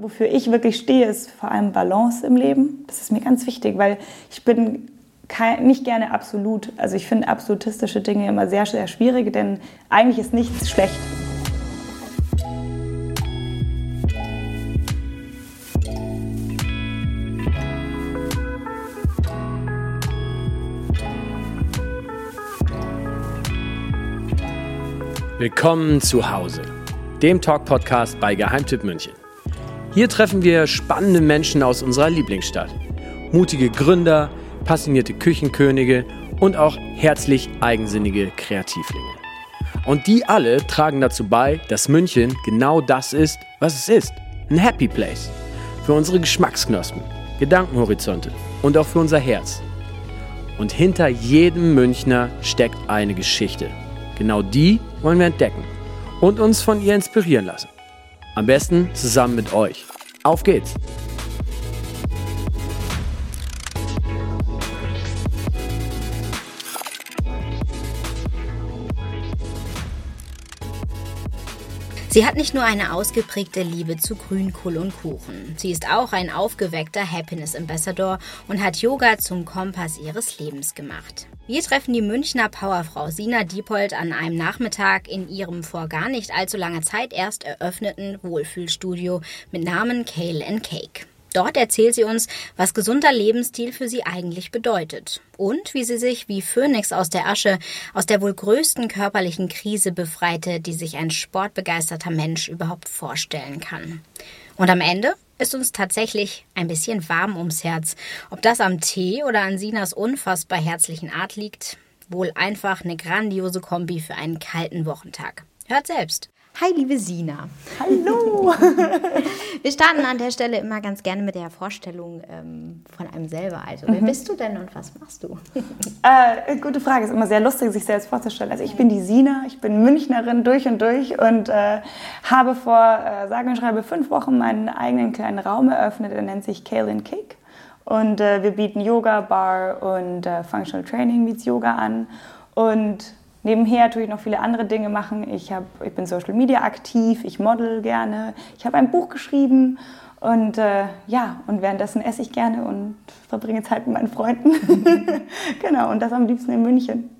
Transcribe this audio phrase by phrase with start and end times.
[0.00, 2.84] wofür ich wirklich stehe, ist vor allem Balance im Leben.
[2.86, 3.98] Das ist mir ganz wichtig, weil
[4.30, 4.88] ich bin
[5.28, 6.72] kein, nicht gerne absolut.
[6.76, 10.94] Also ich finde absolutistische Dinge immer sehr, sehr schwierig, denn eigentlich ist nichts schlecht.
[25.38, 26.60] Willkommen zu Hause,
[27.22, 29.19] dem Talk-Podcast bei Geheimtipp München.
[29.92, 32.70] Hier treffen wir spannende Menschen aus unserer Lieblingsstadt.
[33.32, 34.30] Mutige Gründer,
[34.64, 36.04] passionierte Küchenkönige
[36.38, 39.10] und auch herzlich eigensinnige Kreativlinge.
[39.86, 44.12] Und die alle tragen dazu bei, dass München genau das ist, was es ist.
[44.48, 45.28] Ein Happy Place.
[45.84, 47.02] Für unsere Geschmacksknospen,
[47.40, 48.30] Gedankenhorizonte
[48.62, 49.60] und auch für unser Herz.
[50.58, 53.68] Und hinter jedem Münchner steckt eine Geschichte.
[54.16, 55.64] Genau die wollen wir entdecken
[56.20, 57.68] und uns von ihr inspirieren lassen.
[58.34, 59.84] Am besten zusammen mit euch.
[60.22, 60.74] Auf geht's!
[72.12, 75.54] Sie hat nicht nur eine ausgeprägte Liebe zu Grünkohl und Kuchen.
[75.56, 81.28] Sie ist auch ein aufgeweckter Happiness Ambassador und hat Yoga zum Kompass ihres Lebens gemacht.
[81.46, 86.32] Wir treffen die Münchner Powerfrau Sina Diepold an einem Nachmittag in ihrem vor gar nicht
[86.36, 89.20] allzu langer Zeit erst eröffneten Wohlfühlstudio
[89.52, 91.06] mit Namen Kale and Cake.
[91.32, 96.28] Dort erzählt sie uns, was gesunder Lebensstil für sie eigentlich bedeutet und wie sie sich
[96.28, 97.58] wie Phönix aus der Asche
[97.94, 104.00] aus der wohl größten körperlichen Krise befreite, die sich ein sportbegeisterter Mensch überhaupt vorstellen kann.
[104.56, 107.96] Und am Ende ist uns tatsächlich ein bisschen warm ums Herz.
[108.30, 113.60] Ob das am Tee oder an Sinas unfassbar herzlichen Art liegt, wohl einfach eine grandiose
[113.60, 115.44] Kombi für einen kalten Wochentag.
[115.66, 116.28] Hört selbst.
[116.60, 117.48] Hi, liebe Sina.
[117.78, 118.52] Hallo.
[119.62, 123.62] Wir starten an der Stelle immer ganz gerne mit der Vorstellung ähm, von einem selber.
[123.68, 124.06] Also, wer mhm.
[124.06, 125.38] bist du denn und was machst du?
[126.02, 127.04] Äh, gute Frage.
[127.04, 128.50] Ist immer sehr lustig, sich selbst vorzustellen.
[128.50, 131.80] Also, ich bin die Sina, ich bin Münchnerin durch und durch und äh,
[132.22, 136.12] habe vor, äh, sage und schreibe, fünf Wochen meinen eigenen kleinen Raum eröffnet.
[136.12, 137.36] Der nennt sich and Cake.
[137.84, 142.06] Und äh, wir bieten Yoga, Bar und äh, Functional Training meets Yoga an.
[142.54, 145.28] Und Nebenher tue ich noch viele andere Dinge machen.
[145.32, 149.78] Ich, hab, ich bin Social Media aktiv, ich model gerne, ich habe ein Buch geschrieben
[150.20, 152.96] und äh, ja, und währenddessen esse ich gerne und
[153.28, 154.52] verbringe Zeit mit meinen Freunden.
[155.62, 157.10] genau, und das am liebsten in München.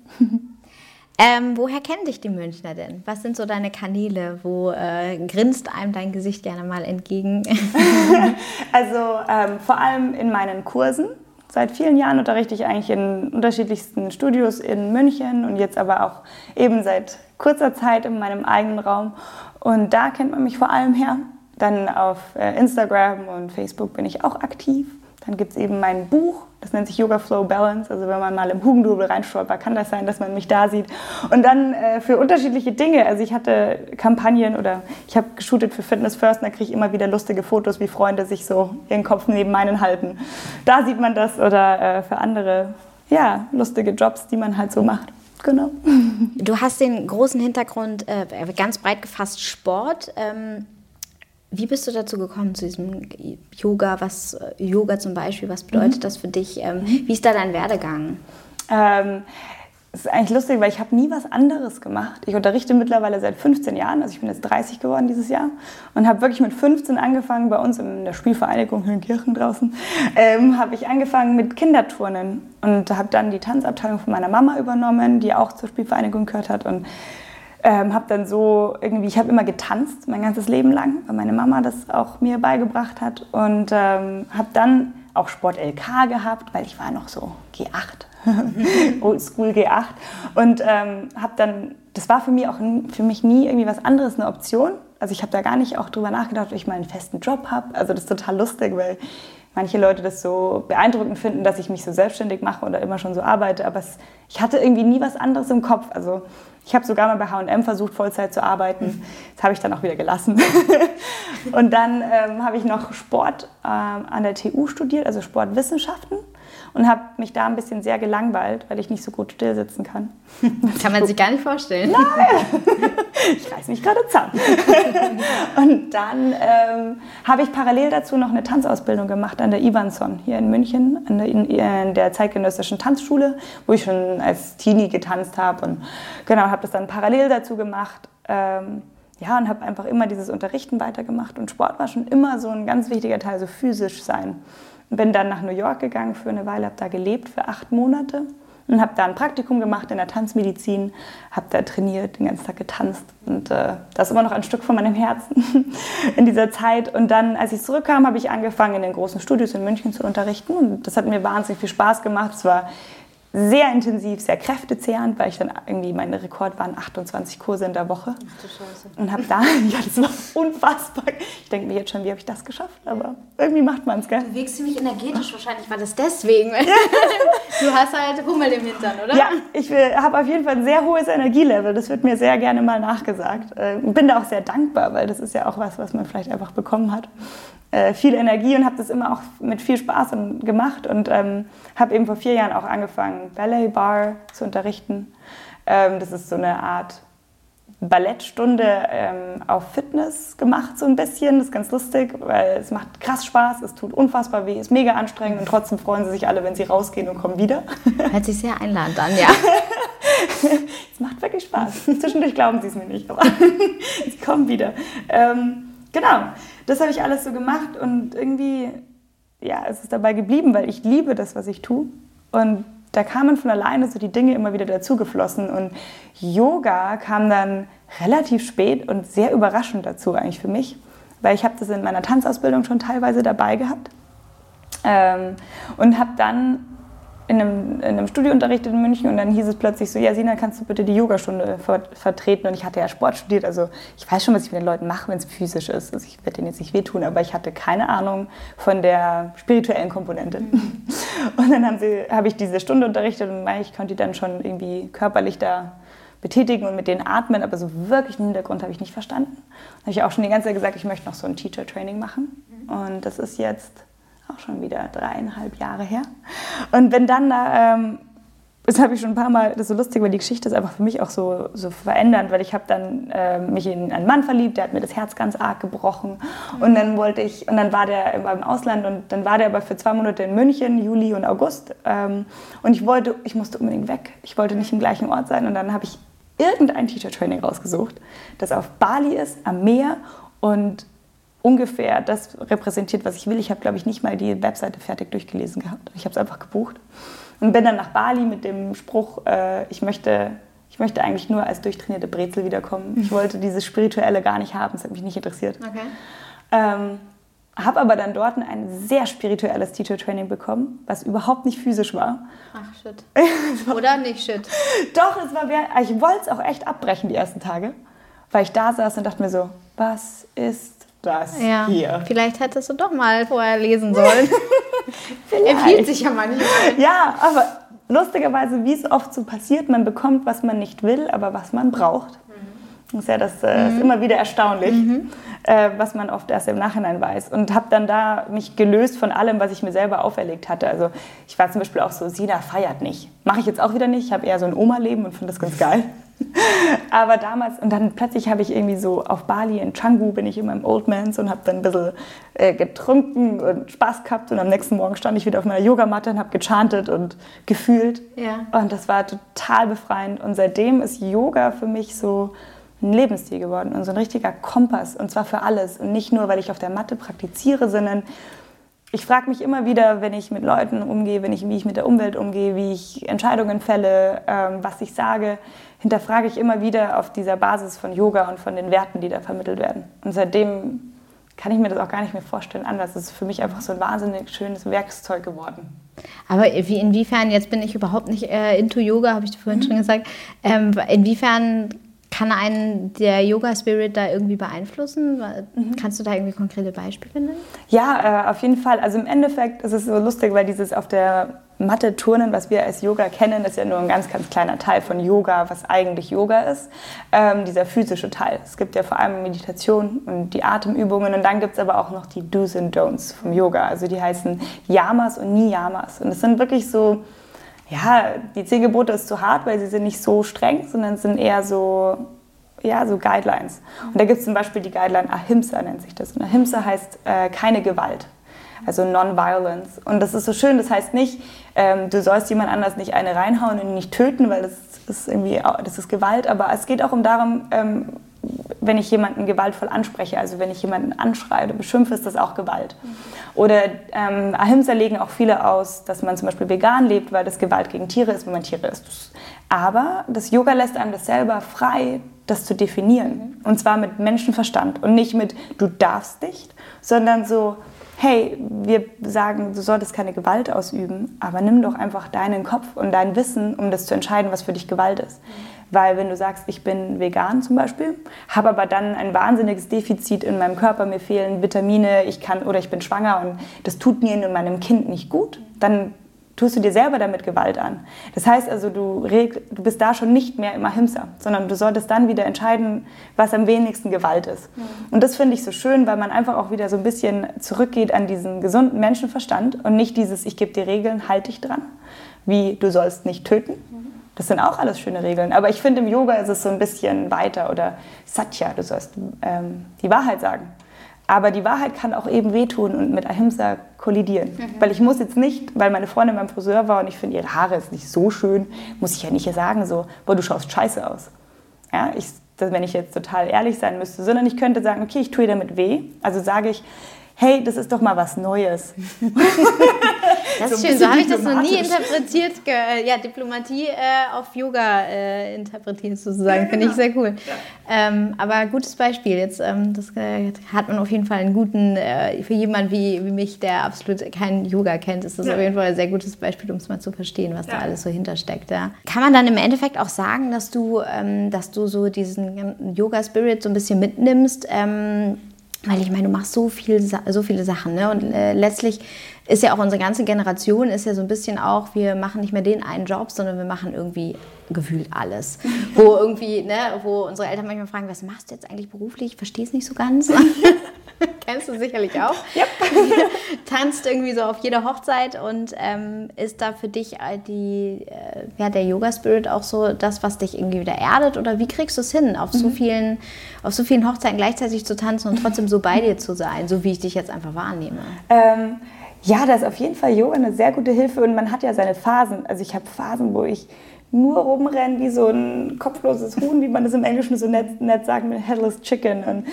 [1.17, 3.01] Ähm, woher kennen dich die Münchner denn?
[3.05, 4.39] Was sind so deine Kanäle?
[4.43, 7.43] Wo äh, grinst einem dein Gesicht gerne mal entgegen?
[8.71, 11.09] also ähm, vor allem in meinen Kursen.
[11.53, 16.21] Seit vielen Jahren unterrichte ich eigentlich in unterschiedlichsten Studios in München und jetzt aber auch
[16.55, 19.11] eben seit kurzer Zeit in meinem eigenen Raum.
[19.59, 21.17] Und da kennt man mich vor allem her.
[21.57, 24.87] Dann auf äh, Instagram und Facebook bin ich auch aktiv.
[25.25, 27.91] Dann gibt es eben mein Buch, das nennt sich Yoga Flow Balance.
[27.91, 30.85] Also wenn man mal im Hugendubel reinstolpert, kann das sein, dass man mich da sieht.
[31.31, 33.05] Und dann äh, für unterschiedliche Dinge.
[33.05, 36.71] Also ich hatte Kampagnen oder ich habe geshootet für Fitness First und da kriege ich
[36.71, 40.19] immer wieder lustige Fotos, wie Freunde sich so ihren Kopf neben meinen halten.
[40.65, 42.73] Da sieht man das oder äh, für andere,
[43.09, 45.09] ja, lustige Jobs, die man halt so macht.
[45.43, 45.71] Genau.
[46.35, 50.13] Du hast den großen Hintergrund, äh, ganz breit gefasst, Sport.
[50.15, 50.67] Ähm
[51.51, 53.09] wie bist du dazu gekommen, zu diesem
[53.55, 53.99] Yoga?
[53.99, 56.01] Was Yoga zum Beispiel, was bedeutet mhm.
[56.01, 56.59] das für dich?
[56.61, 58.17] Ähm, wie ist da dein Werdegang?
[58.69, 59.23] Ähm,
[59.93, 62.21] es ist eigentlich lustig, weil ich habe nie was anderes gemacht.
[62.25, 65.49] Ich unterrichte mittlerweile seit 15 Jahren, also ich bin jetzt 30 geworden dieses Jahr
[65.93, 69.73] und habe wirklich mit 15 angefangen, bei uns in der Spielvereinigung in Kirchen draußen,
[70.15, 75.19] ähm, habe ich angefangen mit Kinderturnen und habe dann die Tanzabteilung von meiner Mama übernommen,
[75.19, 76.85] die auch zur Spielvereinigung gehört hat und
[77.63, 81.33] ähm, habe dann so irgendwie, ich habe immer getanzt mein ganzes Leben lang, weil meine
[81.33, 86.65] Mama das auch mir beigebracht hat und ähm, habe dann auch Sport LK gehabt, weil
[86.65, 89.85] ich war noch so G8, Oldschool G8
[90.35, 94.19] und ähm, habe dann, das war für mich auch für mich nie irgendwie was anderes
[94.19, 94.71] eine Option.
[94.99, 97.47] Also ich habe da gar nicht auch drüber nachgedacht, ob ich mal einen festen Job
[97.49, 97.75] habe.
[97.75, 98.97] Also das ist total lustig, weil
[99.55, 103.13] manche Leute das so beeindruckend finden, dass ich mich so selbstständig mache oder immer schon
[103.13, 103.65] so arbeite.
[103.65, 103.97] Aber es,
[104.29, 105.87] ich hatte irgendwie nie was anderes im Kopf.
[105.89, 106.21] Also
[106.65, 109.03] ich habe sogar mal bei H&M versucht, Vollzeit zu arbeiten.
[109.35, 110.39] Das habe ich dann auch wieder gelassen.
[111.51, 116.19] und dann ähm, habe ich noch Sport ähm, an der TU studiert, also Sportwissenschaften
[116.73, 119.83] und habe mich da ein bisschen sehr gelangweilt, weil ich nicht so gut still sitzen
[119.83, 120.09] kann.
[120.81, 121.91] Kann man sich gar nicht vorstellen.
[121.91, 122.61] Nein,
[123.35, 124.31] ich reiß mich gerade zusammen.
[125.57, 130.37] und dann ähm, habe ich parallel dazu noch eine Tanzausbildung gemacht an der Ivanson hier
[130.37, 133.37] in München, der, in, der zeitgenössischen Tanzschule,
[133.67, 135.83] wo ich schon als Teenie getanzt habe und
[136.25, 138.07] genau, habe das dann parallel dazu gemacht.
[138.27, 138.81] Ähm,
[139.21, 141.37] ja, und habe einfach immer dieses Unterrichten weitergemacht.
[141.37, 144.41] Und Sport war schon immer so ein ganz wichtiger Teil, so physisch sein.
[144.91, 148.23] Bin dann nach New York gegangen für eine Weile, habe da gelebt für acht Monate
[148.67, 150.93] und habe da ein Praktikum gemacht in der Tanzmedizin,
[151.31, 154.63] habe da trainiert, den ganzen Tag getanzt und äh, das ist immer noch ein Stück
[154.63, 155.73] von meinem Herzen
[156.15, 156.93] in dieser Zeit.
[156.93, 160.03] Und dann, als ich zurückkam, habe ich angefangen, in den großen Studios in München zu
[160.03, 162.31] unterrichten und das hat mir wahnsinnig viel Spaß gemacht.
[162.35, 162.69] Es war
[163.33, 167.87] sehr intensiv, sehr kräftezehrend, weil ich dann irgendwie, mein Rekord waren 28 Kurse in der
[167.87, 168.13] Woche.
[168.17, 168.89] Ach du Scheiße.
[168.97, 171.05] Und habe da, ja, das war unfassbar.
[171.43, 172.81] Ich denke mir jetzt schon, wie habe ich das geschafft?
[172.83, 174.21] Aber irgendwie macht man es, gell?
[174.21, 176.51] Du wirkst ziemlich energetisch, wahrscheinlich war das deswegen.
[177.61, 179.15] du hast halt Hummel im Hintern, oder?
[179.15, 181.73] Ja, ich habe auf jeden Fall ein sehr hohes Energielevel.
[181.73, 183.57] Das wird mir sehr gerne mal nachgesagt.
[183.57, 186.29] Äh, bin da auch sehr dankbar, weil das ist ja auch was, was man vielleicht
[186.29, 187.07] einfach bekommen hat.
[187.71, 190.09] Äh, viel Energie und habe das immer auch mit viel Spaß
[190.41, 191.45] gemacht und ähm,
[191.77, 195.13] habe eben vor vier Jahren auch angefangen, Ballet Bar zu unterrichten.
[195.65, 197.01] Ähm, das ist so eine Art
[197.79, 201.37] Ballettstunde ähm, auf Fitness gemacht, so ein bisschen.
[201.37, 204.91] Das ist ganz lustig, weil es macht krass Spaß, es tut unfassbar weh, ist mega
[204.91, 207.63] anstrengend und trotzdem freuen sie sich alle, wenn sie rausgehen und kommen wieder.
[208.11, 209.29] Hört sich sehr einladend an, ja.
[210.93, 211.85] es macht wirklich Spaß.
[211.85, 213.23] Zwischendurch glauben sie es mir nicht, aber
[214.05, 214.73] sie kommen wieder.
[215.07, 216.31] Ähm, genau
[216.65, 218.69] das habe ich alles so gemacht und irgendwie,
[219.41, 221.87] ja, es ist dabei geblieben, weil ich liebe das, was ich tue.
[222.31, 225.49] Und da kamen von alleine so die Dinge immer wieder dazugeflossen.
[225.49, 225.71] Und
[226.19, 227.67] Yoga kam dann
[227.99, 230.77] relativ spät und sehr überraschend dazu eigentlich für mich,
[231.21, 233.89] weil ich habe das in meiner Tanzausbildung schon teilweise dabei gehabt
[234.83, 235.35] ähm,
[235.77, 236.65] und habe dann
[237.31, 240.13] in einem, in einem Studio unterrichtet in München und dann hieß es plötzlich so, ja
[240.13, 242.45] Sina, kannst du bitte die Yogastunde ver vertreten?
[242.47, 244.85] Und ich hatte ja Sport studiert, also ich weiß schon, was ich mit den Leuten
[244.85, 245.93] mache, wenn es physisch ist.
[245.93, 249.87] Also ich werde denen jetzt nicht wehtun, aber ich hatte keine Ahnung von der spirituellen
[249.87, 250.41] Komponente.
[250.41, 250.81] Mhm.
[251.37, 254.89] Und dann habe hab ich diese Stunde unterrichtet und ich konnte die dann schon irgendwie
[254.91, 255.73] körperlich da
[256.19, 259.37] betätigen und mit denen atmen, aber so wirklich den Hintergrund habe ich nicht verstanden.
[259.37, 261.99] Da habe ich auch schon die ganze Zeit gesagt, ich möchte noch so ein Teacher-Training
[261.99, 262.43] machen.
[262.49, 262.69] Mhm.
[262.69, 263.71] Und das ist jetzt
[264.31, 266.01] auch schon wieder dreieinhalb Jahre her.
[266.71, 267.99] Und wenn dann da, ähm,
[268.65, 270.53] das habe ich schon ein paar Mal, das ist so lustig, weil die Geschichte ist
[270.53, 274.05] einfach für mich auch so, so verändernd, weil ich habe dann äh, mich in einen
[274.05, 276.19] Mann verliebt, der hat mir das Herz ganz arg gebrochen
[276.57, 276.61] mhm.
[276.61, 279.61] und dann wollte ich, und dann war der im Ausland und dann war der aber
[279.61, 282.25] für zwei Monate in München, Juli und August ähm,
[282.61, 285.55] und ich wollte, ich musste unbedingt weg, ich wollte nicht im gleichen Ort sein und
[285.55, 285.97] dann habe ich
[286.37, 287.95] irgendein Teacher-Training rausgesucht,
[288.37, 289.97] das auf Bali ist, am Meer
[290.39, 290.85] und
[291.41, 293.39] ungefähr das repräsentiert, was ich will.
[293.39, 295.91] Ich habe, glaube ich, nicht mal die Webseite fertig durchgelesen gehabt.
[295.95, 296.77] Ich habe es einfach gebucht
[297.39, 300.31] und bin dann nach Bali mit dem Spruch, äh, ich, möchte,
[300.69, 302.95] ich möchte eigentlich nur als durchtrainierte Brezel wiederkommen.
[302.97, 305.57] Ich wollte dieses Spirituelle gar nicht haben, es hat mich nicht interessiert.
[305.61, 305.79] Okay.
[306.51, 306.99] Ähm,
[307.57, 312.27] habe aber dann dort ein sehr spirituelles Teacher-Training bekommen, was überhaupt nicht physisch war.
[312.53, 313.03] Ach, shit.
[313.75, 314.47] Oder nicht shit?
[314.93, 315.49] Doch, es war,
[315.81, 317.73] ich wollte es auch echt abbrechen die ersten Tage,
[318.31, 322.03] weil ich da saß und dachte mir so, was ist das ja, hier.
[322.05, 324.29] Vielleicht hättest du doch mal vorher lesen sollen.
[325.45, 326.45] Empfiehlt sich ja manchmal.
[326.77, 327.45] Ja, aber
[327.87, 331.71] lustigerweise, wie es oft so passiert, man bekommt, was man nicht will, aber was man
[331.71, 332.19] braucht.
[332.27, 332.91] Mhm.
[332.91, 333.75] Das ist ja das äh, mhm.
[333.75, 335.09] ist immer wieder erstaunlich, mhm.
[335.43, 337.29] äh, was man oft erst im Nachhinein weiß.
[337.29, 340.67] Und habe dann da mich gelöst von allem, was ich mir selber auferlegt hatte.
[340.67, 340.89] Also
[341.27, 343.09] ich war zum Beispiel auch so, Sina feiert nicht.
[343.25, 344.07] Mache ich jetzt auch wieder nicht.
[344.07, 345.83] Ich habe eher so ein Oma-Leben und finde das ganz geil.
[346.91, 350.37] Aber damals, und dann plötzlich habe ich irgendwie so auf Bali in Canggu bin ich
[350.37, 351.91] in meinem Old Mans und habe dann ein bisschen
[352.33, 354.31] äh, getrunken und Spaß gehabt.
[354.31, 358.01] Und am nächsten Morgen stand ich wieder auf meiner Yogamatte und habe gechantet und gefühlt.
[358.15, 358.45] Ja.
[358.51, 360.21] Und das war total befreiend.
[360.21, 362.33] Und seitdem ist Yoga für mich so
[362.81, 364.95] ein Lebensstil geworden und so ein richtiger Kompass.
[364.95, 365.77] Und zwar für alles.
[365.77, 368.03] Und nicht nur, weil ich auf der Matte praktiziere, sondern
[368.93, 371.77] ich frage mich immer wieder, wenn ich mit Leuten umgehe, wenn ich, wie ich mit
[371.77, 375.37] der Umwelt umgehe, wie ich Entscheidungen fälle, ähm, was ich sage,
[375.81, 379.19] hinterfrage ich immer wieder auf dieser Basis von Yoga und von den Werten, die da
[379.19, 379.83] vermittelt werden.
[380.05, 380.93] Und seitdem
[381.37, 382.95] kann ich mir das auch gar nicht mehr vorstellen anders.
[382.95, 385.69] Es ist für mich einfach so ein wahnsinnig schönes Werkzeug geworden.
[386.27, 389.65] Aber wie, inwiefern, jetzt bin ich überhaupt nicht äh, into Yoga, habe ich vorhin mhm.
[389.65, 390.07] schon gesagt,
[390.43, 391.69] ähm, inwiefern
[392.11, 395.23] kann einen der Yoga-Spirit da irgendwie beeinflussen?
[395.55, 395.75] Mhm.
[395.77, 397.39] Kannst du da irgendwie konkrete Beispiele nennen?
[397.69, 398.79] Ja, äh, auf jeden Fall.
[398.79, 402.63] Also im Endeffekt ist es so lustig, weil dieses auf der Matte turnen, was wir
[402.63, 406.09] als Yoga kennen, ist ja nur ein ganz, ganz kleiner Teil von Yoga, was eigentlich
[406.09, 406.69] Yoga ist.
[407.11, 408.39] Ähm, dieser physische Teil.
[408.43, 411.91] Es gibt ja vor allem Meditation und die Atemübungen und dann gibt es aber auch
[411.91, 413.67] noch die Do's and Don'ts vom Yoga.
[413.67, 416.01] Also die heißen Yamas und Niyamas.
[416.01, 417.03] Und es sind wirklich so
[417.71, 421.17] ja, die zehn Gebote ist zu hart, weil sie sind nicht so streng, sondern sind
[421.17, 421.97] eher so,
[422.61, 423.61] ja, so Guidelines.
[423.87, 426.11] Und da gibt es zum Beispiel die Guideline Ahimsa, nennt sich das.
[426.11, 428.07] Und Ahimsa heißt äh, keine Gewalt,
[428.65, 429.79] also Non-Violence.
[429.85, 431.21] Und das ist so schön, das heißt nicht,
[431.55, 434.51] ähm, du sollst jemand anders nicht eine reinhauen und ihn nicht töten, weil das
[434.87, 437.85] ist irgendwie, das ist Gewalt, aber es geht auch um darum, ähm,
[438.61, 442.35] wenn ich jemanden gewaltvoll anspreche, also wenn ich jemanden anschreie oder beschimpfe, ist das auch
[442.35, 442.75] Gewalt.
[443.33, 447.39] Oder ähm, Ahimsa legen auch viele aus, dass man zum Beispiel vegan lebt, weil das
[447.39, 449.11] Gewalt gegen Tiere ist, wenn man Tiere isst.
[449.49, 453.41] Aber das Yoga lässt einem das selber frei, das zu definieren.
[453.43, 457.57] Und zwar mit Menschenverstand und nicht mit du darfst nicht, sondern so,
[457.97, 462.91] hey, wir sagen, du solltest keine Gewalt ausüben, aber nimm doch einfach deinen Kopf und
[462.91, 465.19] dein Wissen, um das zu entscheiden, was für dich Gewalt ist.
[465.71, 467.95] Weil wenn du sagst, ich bin vegan zum Beispiel,
[468.27, 472.59] habe aber dann ein wahnsinniges Defizit in meinem Körper, mir fehlen Vitamine, ich kann oder
[472.59, 475.93] ich bin schwanger und das tut mir und meinem Kind nicht gut, dann
[476.35, 477.81] tust du dir selber damit Gewalt an.
[478.15, 481.89] Das heißt also, du, du bist da schon nicht mehr immer Himsa, sondern du solltest
[481.89, 482.85] dann wieder entscheiden,
[483.15, 484.49] was am wenigsten Gewalt ist.
[484.57, 484.63] Mhm.
[484.91, 487.93] Und das finde ich so schön, weil man einfach auch wieder so ein bisschen zurückgeht
[487.93, 491.61] an diesen gesunden Menschenverstand und nicht dieses, ich gebe dir Regeln, halte dich dran,
[492.25, 493.53] wie du sollst nicht töten.
[493.53, 493.90] Mhm
[494.21, 495.33] das sind auch alles schöne Regeln.
[495.33, 497.49] Aber ich finde, im Yoga ist es so ein bisschen weiter.
[497.49, 500.51] Oder Satya, du sollst ähm, die Wahrheit sagen.
[501.07, 504.29] Aber die Wahrheit kann auch eben wehtun und mit Ahimsa kollidieren.
[504.37, 504.61] Mhm.
[504.61, 507.33] Weil ich muss jetzt nicht, weil meine Freundin beim Friseur war und ich finde, ihre
[507.33, 508.45] Haare ist nicht so schön,
[508.79, 511.09] muss ich ja nicht sagen so, boah, du schaust scheiße aus.
[511.73, 512.05] Ja, ich,
[512.37, 515.57] wenn ich jetzt total ehrlich sein müsste, sondern ich könnte sagen, okay, ich tue damit
[515.57, 515.81] weh.
[516.03, 516.63] Also sage ich,
[517.15, 518.75] hey, das ist doch mal was Neues.
[520.41, 522.33] Das ist so schön, so habe ich das noch nie interpretiert.
[522.85, 526.83] Ja, Diplomatie äh, auf Yoga äh, interpretieren sozusagen, ja, finde ich genau.
[526.83, 527.15] sehr cool.
[527.27, 527.87] Ja.
[527.89, 529.17] Ähm, aber gutes Beispiel.
[529.17, 533.03] Jetzt, ähm, das äh, hat man auf jeden Fall einen guten, äh, für jemanden wie,
[533.05, 535.33] wie mich, der absolut kein Yoga kennt, ist das ja.
[535.33, 537.83] auf jeden Fall ein sehr gutes Beispiel, um es mal zu verstehen, was da alles
[537.83, 538.51] so hintersteckt.
[538.51, 538.71] Ja.
[538.85, 543.43] Kann man dann im Endeffekt auch sagen, dass du, ähm, dass du so diesen Yoga-Spirit
[543.43, 544.47] so ein bisschen mitnimmst?
[545.65, 547.75] Weil ich meine, du machst so, viel, so viele Sachen.
[547.75, 547.91] Ne?
[547.91, 548.79] Und äh, letztlich
[549.27, 552.33] ist ja auch unsere ganze Generation, ist ja so ein bisschen auch, wir machen nicht
[552.33, 554.15] mehr den einen Job, sondern wir machen irgendwie
[554.49, 555.37] gefühlt alles.
[555.75, 559.11] wo irgendwie, ne, wo unsere Eltern manchmal fragen, was machst du jetzt eigentlich beruflich?
[559.11, 560.11] Ich verstehe es nicht so ganz.
[561.25, 562.15] Kennst du sicherlich auch.
[562.35, 562.47] Yep.
[563.45, 568.49] Tanzt irgendwie so auf jeder Hochzeit und ähm, ist da für dich die, äh, ja,
[568.49, 571.17] der Yoga-Spirit auch so das, was dich irgendwie wieder erdet?
[571.17, 572.37] Oder wie kriegst du es hin, auf, mhm.
[572.37, 572.97] so vielen,
[573.43, 576.63] auf so vielen Hochzeiten gleichzeitig zu tanzen und trotzdem so bei dir zu sein, so
[576.63, 577.79] wie ich dich jetzt einfach wahrnehme?
[578.09, 578.57] Ähm,
[579.03, 581.53] ja, da ist auf jeden Fall Yoga eine sehr gute Hilfe und man hat ja
[581.53, 582.25] seine Phasen.
[582.27, 583.47] Also ich habe Phasen, wo ich
[583.91, 587.85] nur rumrenne wie so ein kopfloses Huhn, wie man das im Englischen so nett, nett
[587.85, 589.25] sagt, mit Headless Chicken und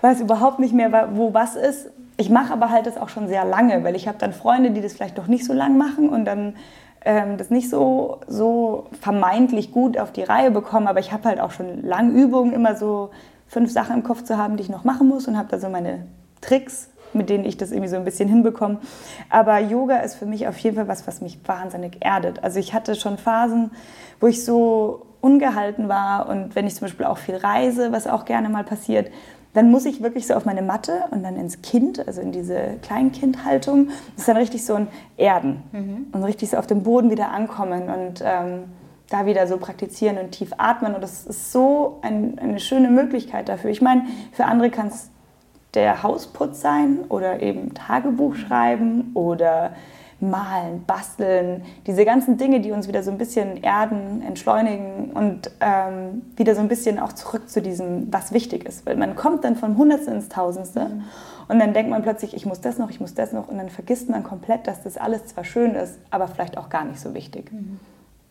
[0.00, 1.90] weiß überhaupt nicht mehr, wo was ist.
[2.16, 4.80] Ich mache aber halt das auch schon sehr lange, weil ich habe dann Freunde, die
[4.80, 6.54] das vielleicht doch nicht so lang machen und dann
[7.04, 10.86] ähm, das nicht so, so vermeintlich gut auf die Reihe bekommen.
[10.86, 13.10] Aber ich habe halt auch schon lange Übungen, immer so
[13.46, 15.68] fünf Sachen im Kopf zu haben, die ich noch machen muss und habe da so
[15.68, 16.06] meine
[16.40, 18.78] Tricks, mit denen ich das irgendwie so ein bisschen hinbekomme.
[19.30, 22.42] Aber Yoga ist für mich auf jeden Fall was, was mich wahnsinnig erdet.
[22.42, 23.70] Also ich hatte schon Phasen,
[24.20, 28.24] wo ich so ungehalten war und wenn ich zum Beispiel auch viel reise, was auch
[28.24, 29.10] gerne mal passiert,
[29.54, 32.76] dann muss ich wirklich so auf meine Matte und dann ins Kind, also in diese
[32.82, 33.88] Kleinkindhaltung.
[33.88, 36.06] Das ist dann richtig so ein Erden mhm.
[36.12, 38.64] und richtig so auf dem Boden wieder ankommen und ähm,
[39.08, 40.94] da wieder so praktizieren und tief atmen.
[40.94, 43.70] Und das ist so ein, eine schöne Möglichkeit dafür.
[43.70, 44.02] Ich meine,
[44.32, 45.10] für andere kann es
[45.72, 49.72] der Hausputz sein oder eben Tagebuch schreiben oder
[50.20, 56.22] malen, basteln, diese ganzen Dinge, die uns wieder so ein bisschen erden, entschleunigen und ähm,
[56.36, 58.86] wieder so ein bisschen auch zurück zu diesem, was wichtig ist.
[58.86, 61.04] Weil man kommt dann vom Hundertste ins Tausendste mhm.
[61.48, 63.68] und dann denkt man plötzlich, ich muss das noch, ich muss das noch und dann
[63.68, 67.12] vergisst man komplett, dass das alles zwar schön ist, aber vielleicht auch gar nicht so
[67.12, 67.52] wichtig.
[67.52, 67.78] Mhm.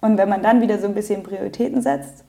[0.02, 2.24] Und wenn man dann wieder so ein bisschen Prioritäten setzt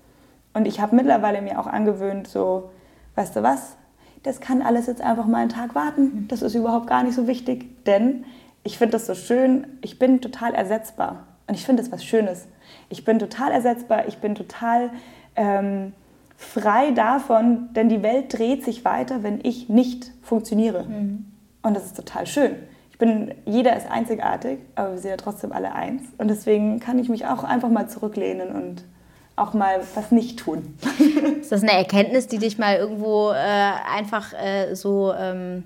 [0.52, 2.70] und ich habe mittlerweile mir auch angewöhnt, so,
[3.14, 3.76] weißt du was,
[4.22, 6.28] das kann alles jetzt einfach mal einen Tag warten, mhm.
[6.28, 8.24] das ist überhaupt gar nicht so wichtig, denn
[8.66, 11.28] ich finde das so schön, ich bin total ersetzbar.
[11.46, 12.48] Und ich finde das was Schönes.
[12.88, 14.90] Ich bin total ersetzbar, ich bin total
[15.36, 15.92] ähm,
[16.36, 20.82] frei davon, denn die Welt dreht sich weiter, wenn ich nicht funktioniere.
[20.82, 21.26] Mhm.
[21.62, 22.56] Und das ist total schön.
[22.90, 26.02] Ich bin, jeder ist einzigartig, aber wir sind ja trotzdem alle eins.
[26.18, 28.84] Und deswegen kann ich mich auch einfach mal zurücklehnen und
[29.36, 30.76] auch mal was nicht tun.
[31.40, 35.62] ist das eine Erkenntnis, die dich mal irgendwo äh, einfach äh, so ähm,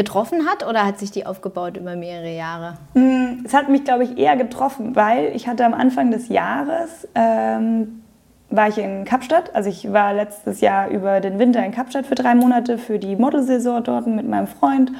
[0.00, 2.78] getroffen hat oder hat sich die aufgebaut über mehrere Jahre?
[2.94, 7.06] Mm, es hat mich, glaube ich, eher getroffen, weil ich hatte am Anfang des Jahres,
[7.14, 8.02] ähm,
[8.48, 9.54] war ich in Kapstadt.
[9.54, 13.14] Also ich war letztes Jahr über den Winter in Kapstadt für drei Monate für die
[13.14, 14.90] Modelsaison dort mit meinem Freund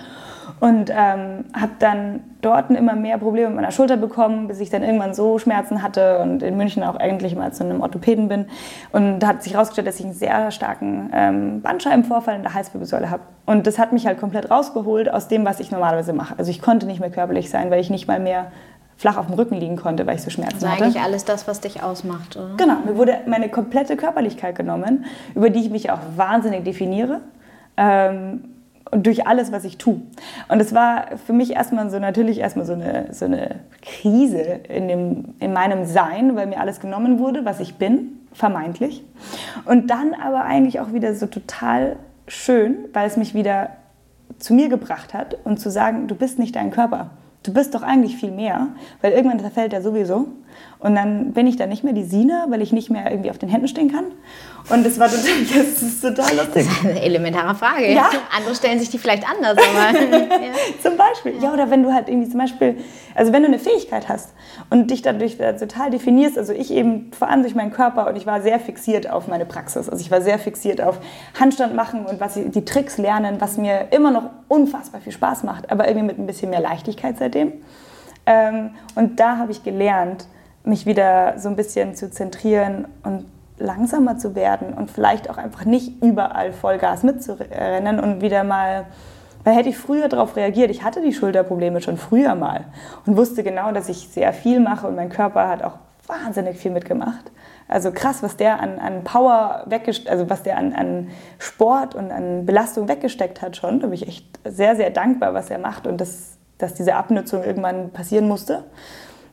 [0.58, 4.82] und ähm, habe dann dort immer mehr Probleme mit meiner Schulter bekommen, bis ich dann
[4.82, 8.46] irgendwann so Schmerzen hatte und in München auch eigentlich mal zu einem Orthopäden bin.
[8.92, 13.10] Und da hat sich herausgestellt, dass ich einen sehr starken ähm, Bandscheibenvorfall in der Halswirbelsäule
[13.10, 13.22] habe.
[13.46, 16.34] Und das hat mich halt komplett rausgeholt aus dem, was ich normalerweise mache.
[16.38, 18.50] Also ich konnte nicht mehr körperlich sein, weil ich nicht mal mehr
[19.00, 20.84] flach auf dem Rücken liegen konnte, weil ich so Schmerzen also hatte.
[20.84, 22.54] eigentlich alles das, was dich ausmacht, oder?
[22.58, 27.22] Genau, mir wurde meine komplette Körperlichkeit genommen, über die ich mich auch wahnsinnig definiere.
[27.78, 28.49] Ähm,
[28.90, 30.00] und durch alles, was ich tue.
[30.48, 34.88] Und es war für mich erstmal so natürlich erstmal so eine, so eine Krise in,
[34.88, 39.04] dem, in meinem Sein, weil mir alles genommen wurde, was ich bin, vermeintlich.
[39.64, 43.70] Und dann aber eigentlich auch wieder so total schön, weil es mich wieder
[44.38, 47.10] zu mir gebracht hat und zu sagen, du bist nicht dein Körper.
[47.42, 48.68] Du bist doch eigentlich viel mehr,
[49.00, 50.28] weil irgendwann zerfällt er sowieso.
[50.78, 53.38] Und dann bin ich dann nicht mehr die Sina, weil ich nicht mehr irgendwie auf
[53.38, 54.04] den Händen stehen kann.
[54.70, 56.54] Und das war total, das ist total lustig.
[56.54, 57.92] Das ist eine elementare Frage.
[57.92, 58.10] Ja.
[58.36, 59.98] Andere stellen sich die vielleicht anders, aber.
[60.00, 60.52] ja.
[60.82, 61.34] Zum Beispiel.
[61.42, 62.76] Ja, oder wenn du halt irgendwie zum Beispiel,
[63.14, 64.32] also wenn du eine Fähigkeit hast
[64.70, 68.26] und dich dadurch total definierst, also ich eben vor allem durch meinen Körper und ich
[68.26, 69.88] war sehr fixiert auf meine Praxis.
[69.88, 70.98] Also ich war sehr fixiert auf
[71.38, 75.70] Handstand machen und was die Tricks lernen, was mir immer noch unfassbar viel Spaß macht,
[75.70, 77.52] aber irgendwie mit ein bisschen mehr Leichtigkeit seitdem.
[78.26, 80.26] Ähm, und da habe ich gelernt,
[80.64, 83.26] mich wieder so ein bisschen zu zentrieren und
[83.58, 88.86] langsamer zu werden und vielleicht auch einfach nicht überall Vollgas mitzurennen und wieder mal,
[89.44, 92.64] weil hätte ich früher darauf reagiert, ich hatte die Schulterprobleme schon früher mal
[93.06, 96.70] und wusste genau, dass ich sehr viel mache und mein Körper hat auch wahnsinnig viel
[96.70, 97.30] mitgemacht.
[97.68, 101.08] Also krass, was der an, an Power weggesteckt, also was der an, an
[101.38, 103.80] Sport und an Belastung weggesteckt hat schon.
[103.80, 107.42] Da bin ich echt sehr, sehr dankbar, was er macht und das, dass diese Abnutzung
[107.44, 108.64] irgendwann passieren musste.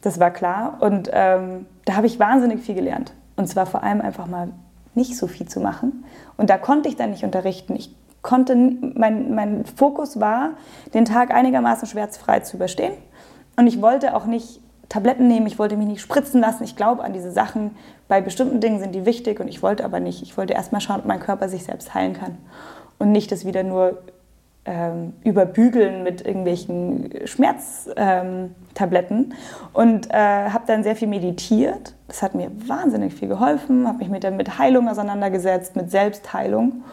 [0.02, 0.78] Das war klar.
[0.80, 3.14] Und ähm, da habe ich wahnsinnig viel gelernt.
[3.36, 4.50] Und zwar vor allem einfach mal
[4.96, 6.06] nicht so viel zu machen.
[6.38, 7.76] Und da konnte ich dann nicht unterrichten.
[7.76, 10.52] Ich konnte, mein, mein Fokus war,
[10.94, 12.94] den Tag einigermaßen schmerzfrei zu überstehen.
[13.56, 16.64] Und ich wollte auch nicht Tabletten nehmen, ich wollte mich nicht spritzen lassen.
[16.64, 17.72] Ich glaube an diese Sachen.
[18.08, 20.22] Bei bestimmten Dingen sind die wichtig und ich wollte aber nicht.
[20.22, 22.38] Ich wollte erst mal schauen, ob mein Körper sich selbst heilen kann.
[22.98, 24.00] Und nicht das wieder nur
[24.68, 29.34] ähm, überbügeln mit irgendwelchen Schmerztabletten.
[29.74, 31.96] Und äh, habe dann sehr viel meditiert.
[32.08, 33.88] Das hat mir wahnsinnig viel geholfen.
[33.88, 36.84] Habe mich mit, mit Heilung auseinandergesetzt, mit Selbstheilung.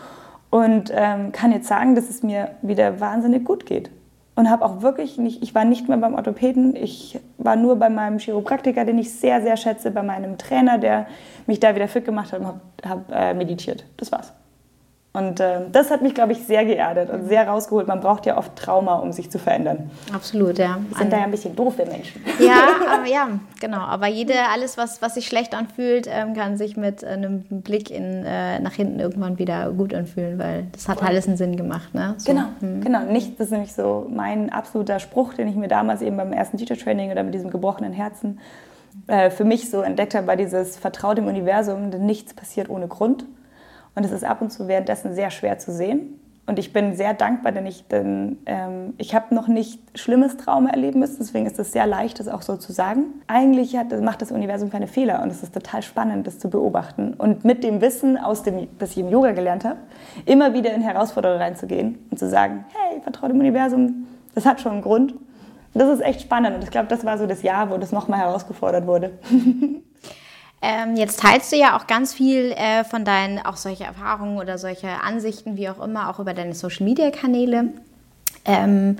[0.50, 3.90] Und ähm, kann jetzt sagen, dass es mir wieder wahnsinnig gut geht.
[4.37, 7.88] Und habe auch wirklich nicht, ich war nicht mehr beim Orthopäden, ich war nur bei
[7.88, 11.06] meinem Chiropraktiker, den ich sehr, sehr schätze, bei meinem Trainer, der
[11.47, 13.84] mich da wieder fit gemacht hat und habe hab, äh, meditiert.
[13.97, 14.32] Das war's.
[15.17, 17.87] Und äh, das hat mich, glaube ich, sehr geerdet und sehr rausgeholt.
[17.87, 19.89] Man braucht ja oft Trauma, um sich zu verändern.
[20.13, 20.81] Absolut, ja.
[20.89, 22.21] Wir sind da ja ein bisschen doofe Menschen.
[22.41, 23.29] Ja, aber ja,
[23.61, 23.79] genau.
[23.79, 28.25] Aber jede, alles, was, was sich schlecht anfühlt, ähm, kann sich mit einem Blick in,
[28.25, 31.95] äh, nach hinten irgendwann wieder gut anfühlen, weil das hat alles einen Sinn gemacht.
[31.95, 32.15] Ne?
[32.17, 32.33] So.
[32.33, 32.81] Genau, hm.
[32.81, 33.05] genau.
[33.05, 36.57] Nicht, das ist nämlich so mein absoluter Spruch, den ich mir damals eben beim ersten
[36.57, 38.41] Teacher-Training oder mit diesem gebrochenen Herzen
[39.07, 42.89] äh, für mich so entdeckt habe, war dieses Vertraut im Universum, denn nichts passiert ohne
[42.89, 43.27] Grund.
[43.95, 46.21] Und es ist ab und zu währenddessen sehr schwer zu sehen.
[46.47, 51.00] Und ich bin sehr dankbar, denn ich, ähm, ich habe noch nicht schlimmes Trauma erleben
[51.00, 51.17] müssen.
[51.19, 53.04] Deswegen ist es sehr leicht, das auch so zu sagen.
[53.28, 57.15] Eigentlich hat, macht das Universum keine Fehler und es ist total spannend, das zu beobachten.
[57.15, 59.78] Und mit dem Wissen, aus dem, das ich im Yoga gelernt habe,
[60.26, 64.73] immer wieder in Herausforderungen reinzugehen und zu sagen, hey, vertraue dem Universum, das hat schon
[64.73, 65.15] einen Grund.
[65.73, 68.21] Das ist echt spannend und ich glaube, das war so das Jahr, wo das nochmal
[68.21, 69.13] herausgefordert wurde.
[70.67, 74.57] Ähm, jetzt teilst du ja auch ganz viel äh, von deinen, auch solche Erfahrungen oder
[74.57, 77.69] solche Ansichten, wie auch immer, auch über deine Social-Media-Kanäle.
[78.47, 78.97] Ähm,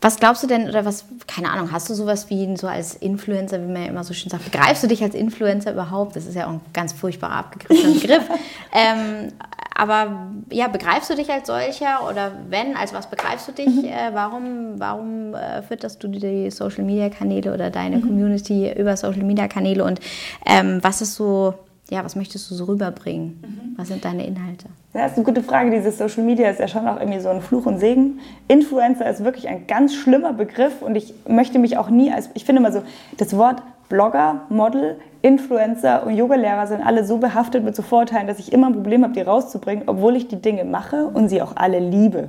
[0.00, 3.60] was glaubst du denn, oder was, keine Ahnung, hast du sowas wie so als Influencer,
[3.60, 6.16] wie man ja immer so schön sagt, begreifst du dich als Influencer überhaupt?
[6.16, 8.22] Das ist ja auch ein ganz furchtbarer abgegriffener Begriff.
[8.72, 9.32] ähm,
[9.78, 13.66] aber ja, begreifst du dich als solcher oder wenn, als was begreifst du dich?
[13.66, 13.84] Mhm.
[13.84, 18.02] Äh, warum warum äh, fütterst du die Social Media Kanäle oder deine mhm.
[18.02, 20.00] Community über Social Media Kanäle und
[20.46, 21.54] ähm, was ist so,
[21.90, 23.42] ja, was möchtest du so rüberbringen?
[23.42, 23.74] Mhm.
[23.76, 24.66] Was sind deine Inhalte?
[24.94, 25.70] Das ist eine gute Frage.
[25.70, 28.20] Dieses Social Media ist ja schon auch irgendwie so ein Fluch und Segen.
[28.48, 32.46] Influencer ist wirklich ein ganz schlimmer Begriff und ich möchte mich auch nie als, ich
[32.46, 32.82] finde immer so,
[33.18, 38.38] das Wort Blogger, Model, Influencer und Yogalehrer sind alle so behaftet mit so Vorteilen, dass
[38.38, 41.52] ich immer ein Problem habe, die rauszubringen, obwohl ich die Dinge mache und sie auch
[41.56, 42.28] alle liebe.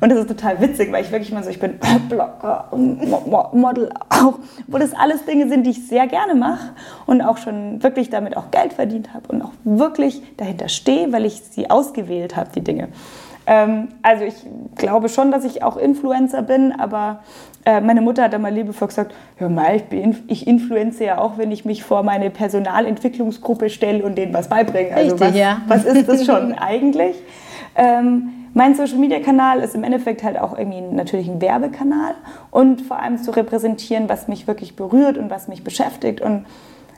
[0.00, 2.68] Und das ist total witzig, weil ich wirklich immer so, ich bin Blogger
[3.52, 6.70] Model auch, wo das alles Dinge sind, die ich sehr gerne mache
[7.06, 11.24] und auch schon wirklich damit auch Geld verdient habe und auch wirklich dahinter stehe, weil
[11.24, 12.88] ich sie ausgewählt habe, die Dinge.
[13.46, 14.34] Ähm, also ich
[14.76, 17.20] glaube schon, dass ich auch Influencer bin, aber
[17.64, 21.38] äh, meine Mutter hat einmal liebevoll gesagt, hör mal, ich, bin, ich influenze ja auch,
[21.38, 24.94] wenn ich mich vor meine Personalentwicklungsgruppe stelle und denen was beibringe.
[24.94, 25.60] Also Richtig, was, ja.
[25.66, 27.16] was ist das schon eigentlich?
[27.76, 32.14] Ähm, mein Social Media Kanal ist im Endeffekt halt auch irgendwie natürlich ein Werbekanal
[32.50, 36.44] und vor allem zu repräsentieren, was mich wirklich berührt und was mich beschäftigt und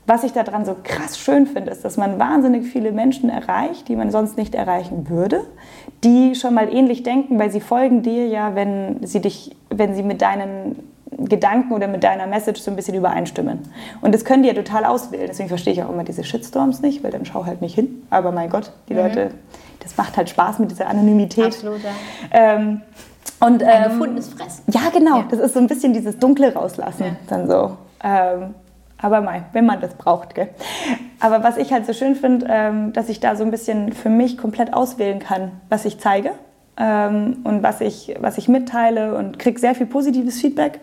[0.06, 3.96] was ich daran so krass schön finde, ist, dass man wahnsinnig viele Menschen erreicht, die
[3.96, 5.40] man sonst nicht erreichen würde,
[6.02, 10.02] die schon mal ähnlich denken, weil sie folgen dir ja, wenn sie dich, wenn sie
[10.02, 10.76] mit deinen
[11.16, 13.60] Gedanken oder mit deiner Message so ein bisschen übereinstimmen.
[14.00, 15.26] Und das können die ja total auswählen.
[15.28, 18.02] Deswegen verstehe ich auch immer diese Shitstorms nicht, weil dann schau halt nicht hin.
[18.10, 19.00] Aber mein Gott, die mhm.
[19.00, 19.30] Leute,
[19.80, 21.46] das macht halt Spaß mit dieser Anonymität.
[21.46, 21.90] Absolut, ja.
[22.30, 22.82] Ähm,
[23.40, 24.64] und, ähm, Ein gefundenes Fressen.
[24.72, 25.18] Ja, genau.
[25.18, 25.26] Ja.
[25.30, 27.04] Das ist so ein bisschen dieses Dunkle rauslassen.
[27.04, 27.16] Ja.
[27.28, 27.76] Dann so.
[28.02, 28.54] Ähm,
[29.04, 30.34] aber mal, wenn man das braucht.
[30.34, 30.48] Gell?
[31.20, 34.08] Aber was ich halt so schön finde, ähm, dass ich da so ein bisschen für
[34.08, 36.30] mich komplett auswählen kann, was ich zeige
[36.78, 40.80] ähm, und was ich, was ich mitteile und kriege sehr viel positives Feedback.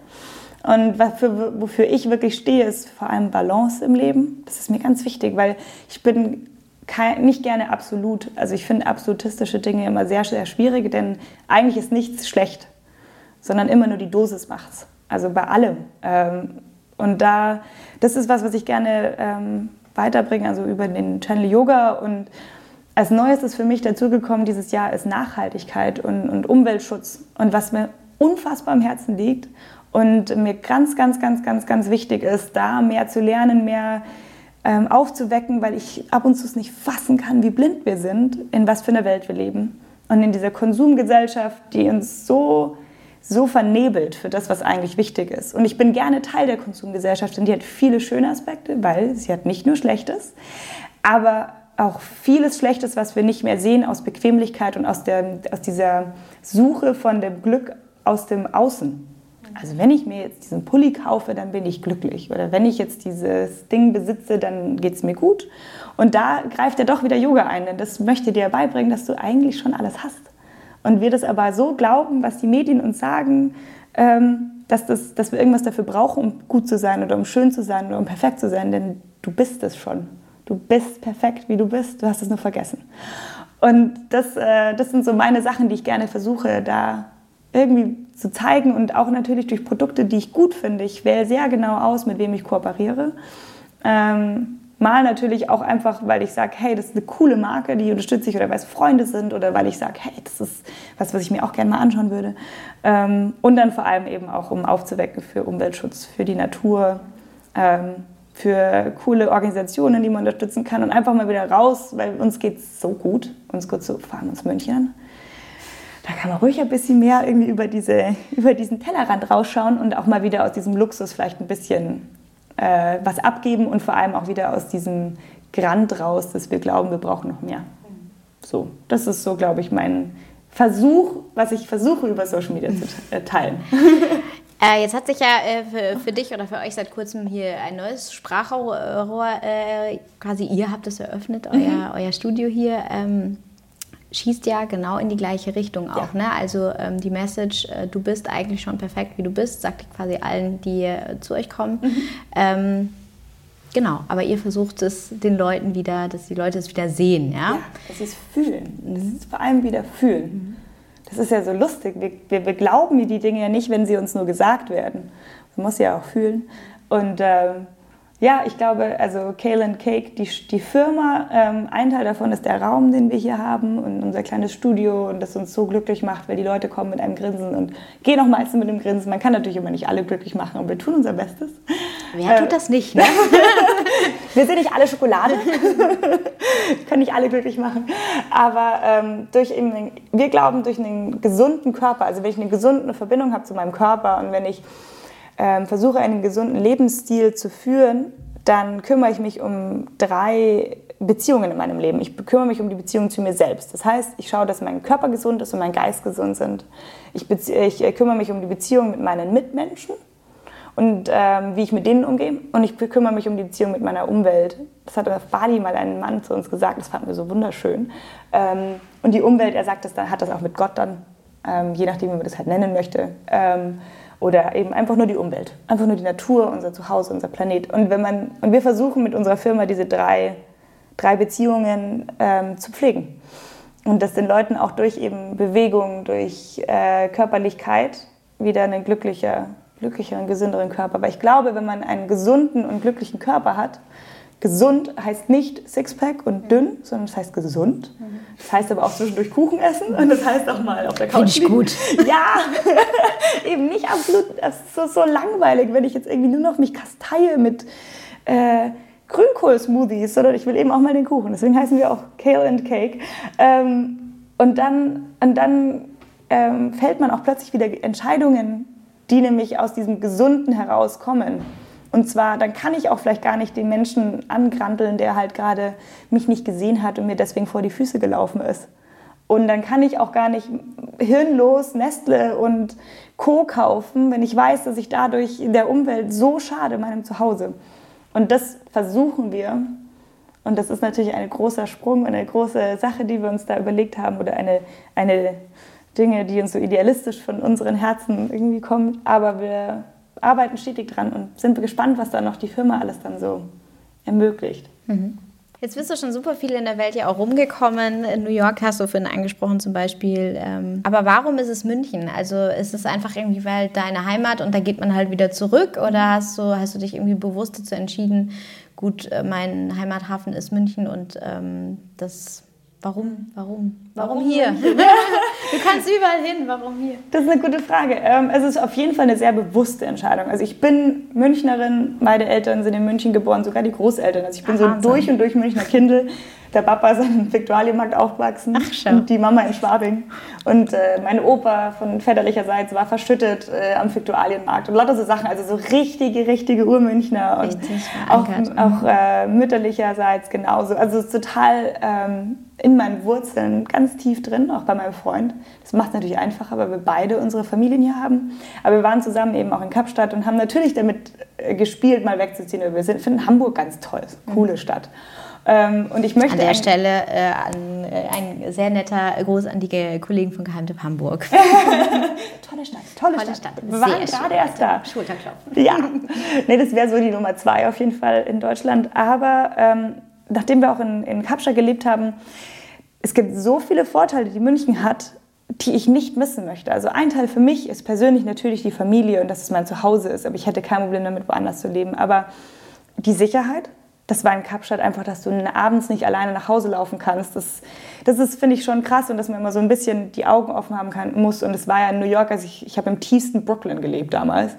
[0.62, 4.43] Und wofür, wofür ich wirklich stehe, ist vor allem Balance im Leben.
[4.45, 5.55] Das ist mir ganz wichtig, weil
[5.89, 6.47] ich bin
[6.86, 8.29] kein, nicht gerne absolut.
[8.36, 12.67] Also ich finde absolutistische Dinge immer sehr, sehr schwierig, denn eigentlich ist nichts schlecht,
[13.39, 14.86] sondern immer nur die Dosis macht's.
[15.10, 15.77] Also bei allem.
[16.03, 16.62] Ähm,
[17.01, 17.61] und da,
[17.99, 21.91] das ist was, was ich gerne ähm, weiterbringe, also über den Channel Yoga.
[21.91, 22.27] Und
[22.95, 27.23] als Neues ist für mich dazugekommen dieses Jahr ist Nachhaltigkeit und, und Umweltschutz.
[27.37, 29.49] Und was mir unfassbar am Herzen liegt
[29.91, 34.03] und mir ganz, ganz, ganz, ganz, ganz wichtig ist, da mehr zu lernen, mehr
[34.63, 38.37] ähm, aufzuwecken, weil ich ab und zu es nicht fassen kann, wie blind wir sind,
[38.51, 39.79] in was für einer Welt wir leben.
[40.07, 42.77] Und in dieser Konsumgesellschaft, die uns so
[43.21, 45.53] so vernebelt für das, was eigentlich wichtig ist.
[45.53, 49.31] Und ich bin gerne Teil der Konsumgesellschaft, denn die hat viele schöne Aspekte, weil sie
[49.31, 50.34] hat nicht nur Schlechtes,
[51.03, 55.62] aber auch vieles Schlechtes, was wir nicht mehr sehen aus Bequemlichkeit und aus, der, aus
[55.62, 59.07] dieser Suche von dem Glück aus dem Außen.
[59.60, 62.31] Also wenn ich mir jetzt diesen Pulli kaufe, dann bin ich glücklich.
[62.31, 65.47] Oder wenn ich jetzt dieses Ding besitze, dann geht es mir gut.
[65.97, 69.17] Und da greift ja doch wieder Yoga ein, denn das möchte dir beibringen, dass du
[69.17, 70.31] eigentlich schon alles hast.
[70.84, 73.56] Und wir das aber so glauben, was die Medien uns sagen,
[73.94, 77.52] ähm, dass, das, dass wir irgendwas dafür brauchen, um gut zu sein oder um schön
[77.52, 80.08] zu sein oder um perfekt zu sein, denn du bist es schon.
[80.46, 82.80] Du bist perfekt, wie du bist, du hast es nur vergessen.
[83.60, 87.06] Und das, äh, das sind so meine Sachen, die ich gerne versuche, da
[87.54, 90.84] irgendwie zu zeigen und auch natürlich durch Produkte, die ich gut finde.
[90.84, 93.12] Ich wähle sehr genau aus, mit wem ich kooperiere.
[93.84, 97.91] Ähm, Mal natürlich auch einfach, weil ich sage, hey, das ist eine coole Marke, die
[97.91, 100.65] unterstütze ich oder weil es Freunde sind oder weil ich sage, hey, das ist
[100.98, 102.34] was, was ich mir auch gerne mal anschauen würde.
[102.84, 107.00] Ähm, und dann vor allem eben auch, um aufzuwecken für Umweltschutz, für die Natur,
[107.54, 112.39] ähm, für coole Organisationen, die man unterstützen kann und einfach mal wieder raus, weil uns
[112.39, 113.36] geht es so gut.
[113.52, 114.96] Uns gut zu fahren uns München.
[116.08, 119.96] Da kann man ruhig ein bisschen mehr irgendwie über, diese, über diesen Tellerrand rausschauen und
[119.96, 122.10] auch mal wieder aus diesem Luxus vielleicht ein bisschen
[122.62, 125.17] äh, was abgeben und vor allem auch wieder aus diesem
[125.52, 127.63] Grand raus, dass wir glauben, wir brauchen noch mehr.
[128.45, 130.15] So, das ist so, glaube ich, mein
[130.50, 133.62] Versuch, was ich versuche über Social Media zu äh, teilen.
[134.63, 137.58] Äh, jetzt hat sich ja äh, für, für, dich oder für euch seit kurzem hier
[137.65, 138.78] ein neues Sprachrohr,
[139.41, 141.91] äh, quasi ihr habt es eröffnet, euer, mhm.
[141.95, 142.84] euer Studio hier.
[142.91, 143.38] Ähm,
[144.12, 146.13] schießt ja genau in die gleiche Richtung auch.
[146.13, 146.21] Ja.
[146.21, 146.32] Ne?
[146.32, 150.17] Also ähm, die Message, äh, du bist eigentlich schon perfekt, wie du bist, sagt quasi
[150.21, 151.80] allen, die äh, zu euch kommen.
[151.82, 151.97] Mhm.
[152.36, 152.93] Ähm,
[153.74, 157.32] genau, aber ihr versucht es den Leuten wieder, dass die Leute es wieder sehen.
[157.32, 158.80] Ja, ja das ist fühlen.
[158.86, 160.34] Das ist vor allem wieder fühlen.
[160.34, 160.56] Mhm.
[161.10, 161.95] Das ist ja so lustig.
[161.97, 165.12] Wir, wir, wir, glauben die Dinge ja nicht, wenn sie uns nur gesagt werden.
[165.56, 166.43] Man muss ja auch fühlen.
[166.88, 167.67] Und ähm,
[168.21, 172.45] ja, ich glaube, also Kale and Cake, die, die Firma, ähm, ein Teil davon ist
[172.45, 176.03] der Raum, den wir hier haben und unser kleines Studio und das uns so glücklich
[176.03, 179.10] macht, weil die Leute kommen mit einem Grinsen und gehen auch meistens mit einem Grinsen.
[179.10, 181.49] Man kann natürlich immer nicht alle glücklich machen, aber wir tun unser Bestes.
[182.13, 182.95] Wer tut äh, das nicht?
[183.01, 183.03] Ne?
[184.36, 185.34] wir sind nicht alle Schokolade,
[186.88, 187.88] können nicht alle glücklich machen,
[188.29, 192.93] aber ähm, durch eben, wir glauben durch einen gesunden Körper, also wenn ich eine gesunde
[192.93, 194.62] Verbindung habe zu meinem Körper und wenn ich
[195.41, 198.13] ähm, versuche, einen gesunden Lebensstil zu führen,
[198.45, 201.99] dann kümmere ich mich um drei Beziehungen in meinem Leben.
[201.99, 203.73] Ich kümmere mich um die Beziehung zu mir selbst.
[203.73, 206.63] Das heißt, ich schaue, dass mein Körper gesund ist und mein Geist gesund sind.
[207.13, 209.95] Ich, ich äh, kümmere mich um die Beziehung mit meinen Mitmenschen
[210.75, 212.34] und ähm, wie ich mit denen umgehe.
[212.51, 214.58] Und ich kümmere mich um die Beziehung mit meiner Umwelt.
[214.86, 217.89] Das hat auf Bali mal ein Mann zu uns gesagt, das fanden wir so wunderschön.
[218.32, 221.04] Ähm, und die Umwelt, er sagt, das, hat das auch mit Gott dann,
[221.47, 223.10] ähm, je nachdem, wie man das halt nennen möchte.
[224.21, 227.73] Oder eben einfach nur die Umwelt, einfach nur die Natur, unser Zuhause, unser Planet.
[227.73, 230.36] Und, wenn man, und wir versuchen mit unserer Firma diese drei,
[230.95, 233.19] drei Beziehungen ähm, zu pflegen.
[233.84, 238.05] Und das den Leuten auch durch eben Bewegung, durch äh, Körperlichkeit
[238.38, 239.47] wieder einen glücklicher,
[239.79, 241.01] glücklicheren, gesünderen Körper.
[241.01, 243.79] Weil ich glaube, wenn man einen gesunden und glücklichen Körper hat,
[244.41, 247.95] Gesund heißt nicht Sixpack und dünn, sondern es heißt gesund.
[248.38, 251.38] Das heißt aber auch zwischendurch Kuchen essen und das heißt auch mal auf der Couch
[251.38, 251.54] liegen.
[251.54, 251.71] gut.
[252.08, 252.39] Ja,
[253.49, 256.73] eben nicht absolut, das ist so, so langweilig, wenn ich jetzt irgendwie nur noch mich
[256.73, 257.65] kasteie mit
[258.25, 258.71] äh,
[259.10, 261.32] Grünkohl-Smoothies, sondern ich will eben auch mal den Kuchen.
[261.32, 262.99] Deswegen heißen wir auch Kale and Cake.
[263.38, 265.86] Ähm, und dann, und dann
[266.30, 268.65] ähm, fällt man auch plötzlich wieder Entscheidungen
[269.12, 271.41] die nämlich aus diesem Gesunden herauskommen.
[271.91, 275.73] Und zwar, dann kann ich auch vielleicht gar nicht den Menschen angranteln, der halt gerade
[276.10, 278.69] mich nicht gesehen hat und mir deswegen vor die Füße gelaufen ist.
[279.27, 280.49] Und dann kann ich auch gar nicht
[280.99, 282.75] hirnlos Nestle und
[283.17, 283.45] Co.
[283.45, 287.54] kaufen, wenn ich weiß, dass ich dadurch der Umwelt so schade, meinem Zuhause.
[288.13, 289.62] Und das versuchen wir.
[290.43, 293.97] Und das ist natürlich ein großer Sprung eine große Sache, die wir uns da überlegt
[293.97, 294.62] haben oder eine,
[294.95, 295.36] eine
[295.97, 299.01] Dinge, die uns so idealistisch von unseren Herzen irgendwie kommen.
[299.04, 299.84] Aber wir
[300.21, 303.43] arbeiten stetig dran und sind gespannt, was da noch die Firma alles dann so
[304.05, 304.69] ermöglicht.
[304.88, 305.17] Mhm.
[305.62, 308.03] Jetzt bist du schon super viel in der Welt ja auch rumgekommen.
[308.03, 310.36] In New York hast du vorhin angesprochen zum Beispiel.
[310.36, 312.10] Ähm, aber warum ist es München?
[312.10, 315.77] Also ist es einfach irgendwie weil deine Heimat und da geht man halt wieder zurück?
[315.77, 318.31] Oder hast du, hast du dich irgendwie bewusst dazu entschieden,
[318.75, 322.43] gut, äh, mein Heimathafen ist München und ähm, das
[322.84, 323.32] Warum?
[323.36, 323.78] Warum?
[323.94, 324.52] Warum, Warum hier?
[324.62, 326.48] du kannst überall hin.
[326.48, 326.96] Warum hier?
[327.12, 327.96] Das ist eine gute Frage.
[328.02, 330.26] Ähm, es ist auf jeden Fall eine sehr bewusste Entscheidung.
[330.32, 334.26] Also ich bin Münchnerin, beide Eltern sind in München geboren, sogar die Großeltern.
[334.26, 336.08] Also ich bin Ach, so durch und durch Münchner Kindel.
[336.53, 340.03] Der Papa ist am Viktualienmarkt aufgewachsen Ach, und die Mama in Schwabing.
[340.43, 344.67] Und äh, mein Opa von väterlicherseits war verschüttet äh, am Viktualienmarkt.
[344.67, 347.39] Und lauter so Sachen, also so richtige, richtige Urmünchner.
[347.41, 350.75] Und Richtig, auch, auch äh, mütterlicherseits genauso.
[350.75, 355.33] Also total ähm, in meinen Wurzeln ganz tief drin, auch bei meinem Freund.
[355.61, 358.39] Das macht es natürlich einfacher, weil wir beide unsere Familien hier haben.
[358.63, 362.19] Aber wir waren zusammen eben auch in Kapstadt und haben natürlich damit äh, gespielt, mal
[362.19, 362.61] wegzuziehen.
[362.73, 364.01] Wir finden Hamburg ganz toll,
[364.33, 364.57] coole mhm.
[364.57, 364.89] Stadt.
[365.45, 369.60] Ähm, und ich möchte an der Stelle äh, an, äh, ein sehr netter Gruß an
[369.60, 371.27] die Kollegen von Geheimtipp Hamburg.
[372.49, 373.38] tolle Stadt, tolle, tolle Stadt.
[373.38, 373.54] Stadt.
[373.63, 374.86] Wir waren gerade erst da.
[374.86, 375.63] Schulterklopfen.
[375.63, 375.77] Ja,
[376.47, 378.89] nee, das wäre so die Nummer zwei auf jeden Fall in Deutschland.
[378.93, 379.95] Aber ähm,
[380.30, 382.13] nachdem wir auch in, in Kapstadt gelebt haben,
[383.01, 385.13] es gibt so viele Vorteile, die München hat,
[385.49, 386.71] die ich nicht missen möchte.
[386.71, 390.10] Also ein Teil für mich ist persönlich natürlich die Familie und dass es mein Zuhause
[390.10, 391.95] ist, aber ich hätte kein Problem damit, woanders zu leben.
[391.95, 392.25] Aber
[392.97, 393.69] die Sicherheit,
[394.07, 397.35] das war in Kapstadt einfach, dass du abends nicht alleine nach Hause laufen kannst.
[397.35, 397.61] Das,
[398.03, 400.51] das ist, finde ich, schon krass und dass man immer so ein bisschen die Augen
[400.51, 401.43] offen haben kann, muss.
[401.43, 404.13] Und es war ja in New York, also ich, ich habe im tiefsten Brooklyn gelebt
[404.13, 404.55] damals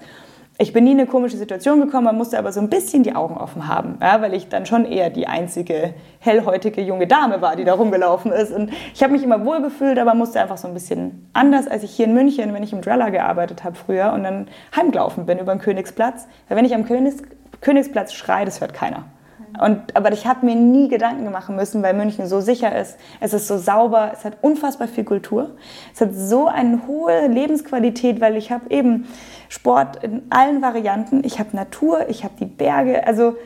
[0.59, 3.15] ich bin nie in eine komische Situation gekommen, man musste aber so ein bisschen die
[3.15, 7.55] Augen offen haben, ja, weil ich dann schon eher die einzige hellhäutige junge Dame war,
[7.55, 8.51] die da rumgelaufen ist.
[8.51, 11.83] Und ich habe mich immer wohl gefühlt, aber musste einfach so ein bisschen anders, als
[11.83, 15.39] ich hier in München, wenn ich im Dreller gearbeitet habe früher und dann heimgelaufen bin
[15.39, 16.27] über den Königsplatz.
[16.47, 17.23] Weil wenn ich am Königs
[17.61, 19.05] Königsplatz schreie, das hört keiner.
[19.61, 22.97] Und, aber ich habe mir nie Gedanken machen müssen, weil München so sicher ist.
[23.19, 25.51] Es ist so sauber, es hat unfassbar viel Kultur.
[25.93, 29.07] Es hat so eine hohe Lebensqualität, weil ich habe eben
[29.49, 31.23] Sport in allen Varianten.
[31.23, 33.05] Ich habe Natur, ich habe die Berge.
[33.05, 33.37] Also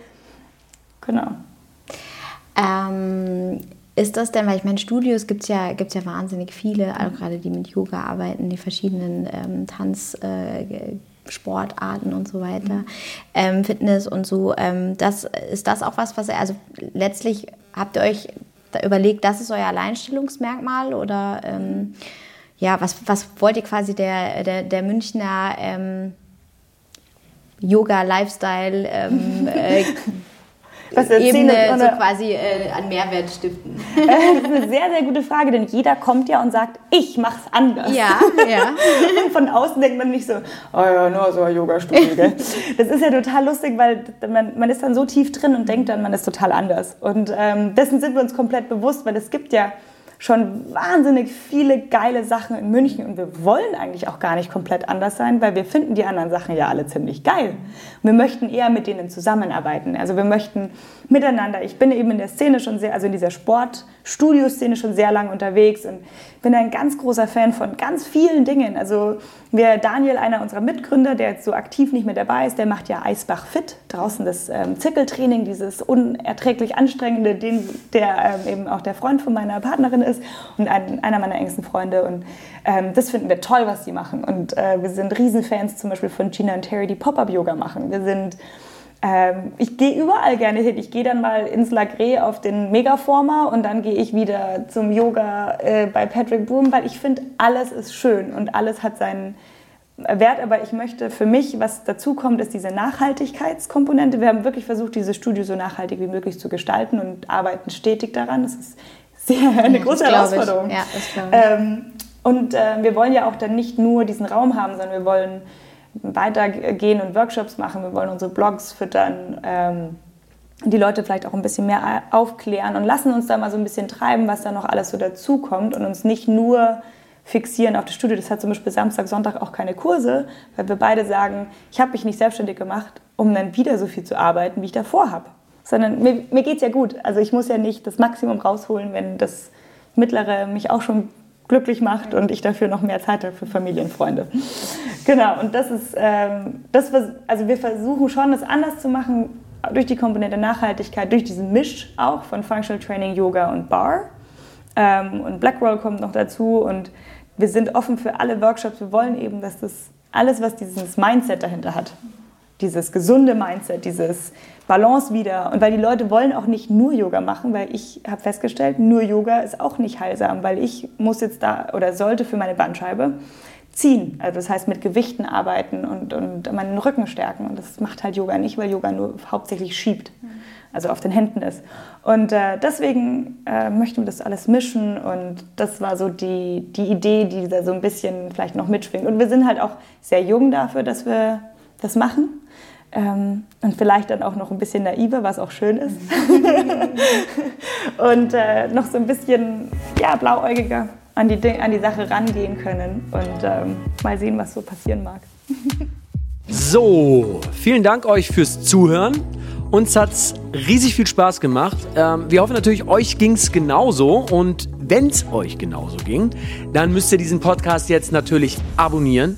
[1.01, 1.31] genau.
[2.55, 3.61] Ähm,
[3.95, 7.13] ist das denn, weil ich meine, Studios gibt es ja, gibt's ja wahnsinnig viele, auch
[7.13, 10.15] gerade die mit Yoga arbeiten, die verschiedenen ähm, Tanz.
[10.21, 10.97] Äh,
[11.31, 12.85] Sportarten und so weiter, mhm.
[13.33, 14.55] ähm, Fitness und so.
[14.57, 16.55] Ähm, das, ist das auch was, was ihr, also
[16.93, 18.27] letztlich habt ihr euch
[18.71, 21.95] da überlegt, das ist euer Alleinstellungsmerkmal oder ähm,
[22.57, 26.13] ja, was, was wollt ihr quasi der, der, der Münchner ähm,
[27.59, 29.83] Yoga-Lifestyle ähm, äh,
[30.93, 33.79] was Ebene so quasi äh, an Mehrwert stiften?
[33.95, 37.43] das ist eine sehr, sehr gute Frage, denn jeder kommt ja und sagt, ich mach's
[37.51, 37.95] anders.
[37.95, 38.19] Ja,
[38.49, 38.73] ja.
[39.23, 40.33] und von außen denkt man nicht so,
[40.73, 42.15] oh ja, nur so ein Yoga-Studio.
[42.77, 45.89] das ist ja total lustig, weil man, man ist dann so tief drin und denkt
[45.89, 46.97] dann, man ist total anders.
[46.99, 49.73] Und ähm, dessen sind wir uns komplett bewusst, weil es gibt ja
[50.19, 54.89] schon wahnsinnig viele geile Sachen in München und wir wollen eigentlich auch gar nicht komplett
[54.89, 57.53] anders sein, weil wir finden die anderen Sachen ja alle ziemlich geil.
[58.01, 59.95] Wir möchten eher mit denen zusammenarbeiten.
[59.95, 60.71] Also wir möchten
[61.07, 61.63] miteinander.
[61.63, 63.31] Ich bin eben in der Szene schon sehr, also in dieser
[64.07, 65.99] Sportstudio-Szene schon sehr lange unterwegs und
[66.41, 68.77] bin ein ganz großer Fan von ganz vielen Dingen.
[68.77, 69.17] Also
[69.51, 72.87] wir, Daniel, einer unserer Mitgründer, der jetzt so aktiv nicht mehr dabei ist, der macht
[72.87, 78.81] ja Eisbach Fit, draußen das ähm, Zirkeltraining, dieses unerträglich anstrengende, den, der ähm, eben auch
[78.81, 80.21] der Freund von meiner Partnerin ist
[80.57, 82.03] und ein, einer meiner engsten Freunde.
[82.05, 82.23] Und
[82.63, 84.23] ähm, das finden wir toll, was die machen.
[84.23, 87.91] Und äh, wir sind Riesenfans zum Beispiel von Gina und Terry, die Pop-Up-Yoga machen.
[87.91, 88.37] Wir sind
[89.01, 90.77] ähm, ich gehe überall gerne hin.
[90.77, 94.91] Ich gehe dann mal ins Lagré auf den Megaformer und dann gehe ich wieder zum
[94.91, 99.35] Yoga äh, bei Patrick Broom, weil ich finde, alles ist schön und alles hat seinen
[99.97, 100.39] Wert.
[100.41, 104.19] Aber ich möchte für mich, was dazu kommt, ist diese Nachhaltigkeitskomponente.
[104.19, 108.13] Wir haben wirklich versucht, dieses Studio so nachhaltig wie möglich zu gestalten und arbeiten stetig
[108.13, 108.43] daran.
[108.43, 108.79] Das ist
[109.15, 110.71] sehr eine große Herausforderung.
[110.71, 110.85] Ja,
[111.31, 115.05] ähm, und äh, wir wollen ja auch dann nicht nur diesen Raum haben, sondern wir
[115.05, 115.41] wollen
[115.93, 117.83] weitergehen und Workshops machen.
[117.83, 119.95] Wir wollen unsere Blogs füttern, ähm,
[120.65, 123.63] die Leute vielleicht auch ein bisschen mehr aufklären und lassen uns da mal so ein
[123.63, 126.81] bisschen treiben, was da noch alles so dazukommt und uns nicht nur
[127.23, 128.15] fixieren auf das Studio.
[128.15, 131.91] Das hat zum Beispiel Samstag, Sonntag auch keine Kurse, weil wir beide sagen, ich habe
[131.91, 135.25] mich nicht selbstständig gemacht, um dann wieder so viel zu arbeiten, wie ich davor habe.
[135.63, 136.95] Sondern mir, mir geht es ja gut.
[137.03, 139.51] Also ich muss ja nicht das Maximum rausholen, wenn das
[139.95, 141.09] Mittlere mich auch schon
[141.47, 144.27] glücklich macht und ich dafür noch mehr Zeit habe für Familie und Freunde.
[145.05, 146.91] Genau, und das ist, ähm, das,
[147.27, 149.29] also wir versuchen schon, das anders zu machen,
[149.73, 154.09] durch die Komponente Nachhaltigkeit, durch diesen Misch auch von Functional Training, Yoga und Bar.
[154.75, 156.91] Ähm, und Blackroll kommt noch dazu und
[157.37, 158.79] wir sind offen für alle Workshops.
[158.79, 161.93] Wir wollen eben, dass das alles, was dieses Mindset dahinter hat,
[162.61, 164.31] dieses gesunde Mindset, dieses
[164.67, 165.51] Balance wieder.
[165.53, 169.01] Und weil die Leute wollen auch nicht nur Yoga machen, weil ich habe festgestellt, nur
[169.01, 173.13] Yoga ist auch nicht heilsam, weil ich muss jetzt da oder sollte für meine Bandscheibe
[173.71, 174.19] ziehen.
[174.21, 177.47] Also das heißt mit Gewichten arbeiten und, und meinen Rücken stärken.
[177.47, 180.11] Und das macht halt Yoga nicht, weil Yoga nur hauptsächlich schiebt,
[180.73, 181.63] also auf den Händen ist.
[182.03, 186.85] Und äh, deswegen äh, möchten wir das alles mischen und das war so die, die
[186.85, 189.05] Idee, die da so ein bisschen vielleicht noch mitschwingt.
[189.05, 191.41] Und wir sind halt auch sehr jung dafür, dass wir
[191.81, 192.41] das machen.
[192.91, 195.97] Ähm, und vielleicht dann auch noch ein bisschen naiver, was auch schön ist.
[197.97, 203.03] und äh, noch so ein bisschen ja, blauäugiger an die, an die Sache rangehen können
[203.11, 205.21] und ähm, mal sehen, was so passieren mag.
[206.47, 209.21] so, vielen Dank euch fürs Zuhören.
[209.69, 211.77] Uns hat es riesig viel Spaß gemacht.
[211.95, 214.25] Ähm, wir hoffen natürlich, euch ging es genauso.
[214.31, 216.29] Und wenn es euch genauso ging,
[216.71, 219.37] dann müsst ihr diesen Podcast jetzt natürlich abonnieren.